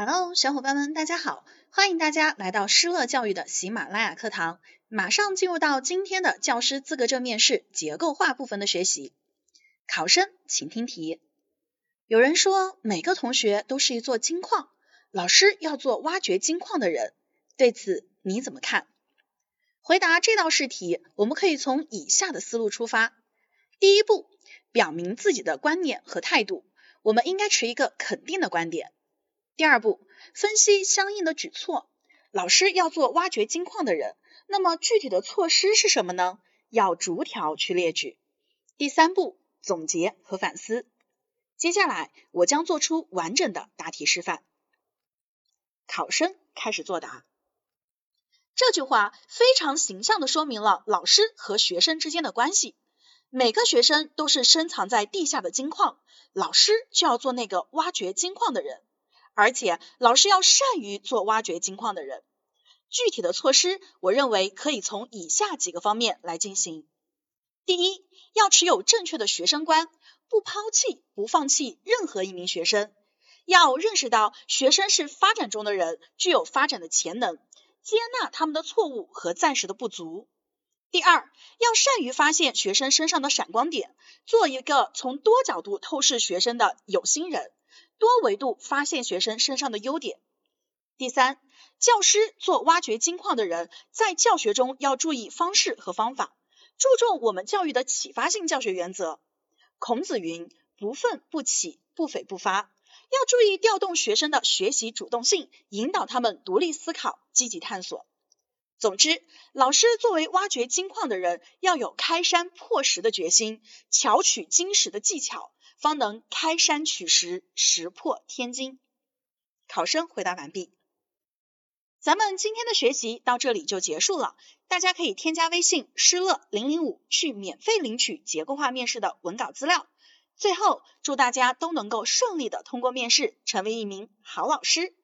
[0.00, 1.44] Hello，小伙伴们，大家好！
[1.70, 9.12] 欢迎大家来到施乐教育的喜马拉雅课堂，马上进入到今天的教师资格证面试结构化部分的学习。
[9.88, 11.20] 考生请听题。
[12.06, 14.68] 有人说每个同学都是一座金矿，
[15.10, 17.12] 老师要做挖掘金矿的人，
[17.56, 18.86] 对此你怎么看？
[19.80, 23.16] 回答这道试题，我们可以从以下的思路出发。
[23.80, 24.30] 第一步，
[24.70, 26.64] 表明自己的观念和态度，
[27.02, 28.92] 我们应该持一个肯定的观点。
[29.58, 30.00] 第二步，
[30.34, 31.90] 分析相应的举措。
[32.30, 34.14] 老师要做挖掘金矿的人，
[34.46, 36.38] 那么具体的措施是什么呢？
[36.68, 38.20] 要逐条去列举。
[38.76, 40.86] 第三步，总结和反思。
[41.56, 44.44] 接下来我将做出完整的答题示范。
[45.88, 47.26] 考生开始作答。
[48.54, 52.76] 这句话非常形象的说明了老师和学生之间的关系。
[53.28, 55.98] 每个学生都是深藏在地下的金矿，
[56.32, 58.80] 老师就要做那个挖掘金矿的人。
[59.38, 62.24] 而且老师要善于做挖掘金矿的人。
[62.90, 66.88] 具体的措施，我认为可以从以下几个方面来进行。
[67.64, 69.86] 第一，要持有正确的学生观，
[70.28, 72.92] 不抛弃、不放弃任何一名学生。
[73.44, 77.36] 要认识到学生是发展中的人，具有发展的潜能，
[77.80, 80.28] 接纳他们的错误和暂时的不足。
[80.90, 81.30] 第二，
[81.60, 83.94] 要善于发现学生身上的闪光点，
[84.26, 87.52] 做一个从多角度透视学生的有心人。
[87.98, 90.18] 多维度发现学生身上的优点。
[90.96, 91.40] 第三，
[91.78, 96.36] 教师做挖掘金矿的人，在教学中要注意方式和方法，
[96.76, 99.20] 注重我们教育的启发性教学原则。
[99.78, 102.72] 孔子云：“不愤不启，不悱不发。”
[103.10, 108.06] 要注意调动学生的学习主动性，引导他们独立思考、积极探索。
[108.78, 115.52] 总之，老师作为挖掘金矿的人，要有开山破石的决心，巧取金石的技巧。
[115.78, 118.80] 方能开山取石，石破天惊。
[119.68, 120.72] 考生回答完毕。
[122.00, 129.86] 咱们今天的学习到这里就结束了，大家可以添加微信施乐零零五去免费领取结构化面试的文稿资料。
[130.34, 134.94] 最后，祝大家都能够顺利的通过面试，成为一名好老师。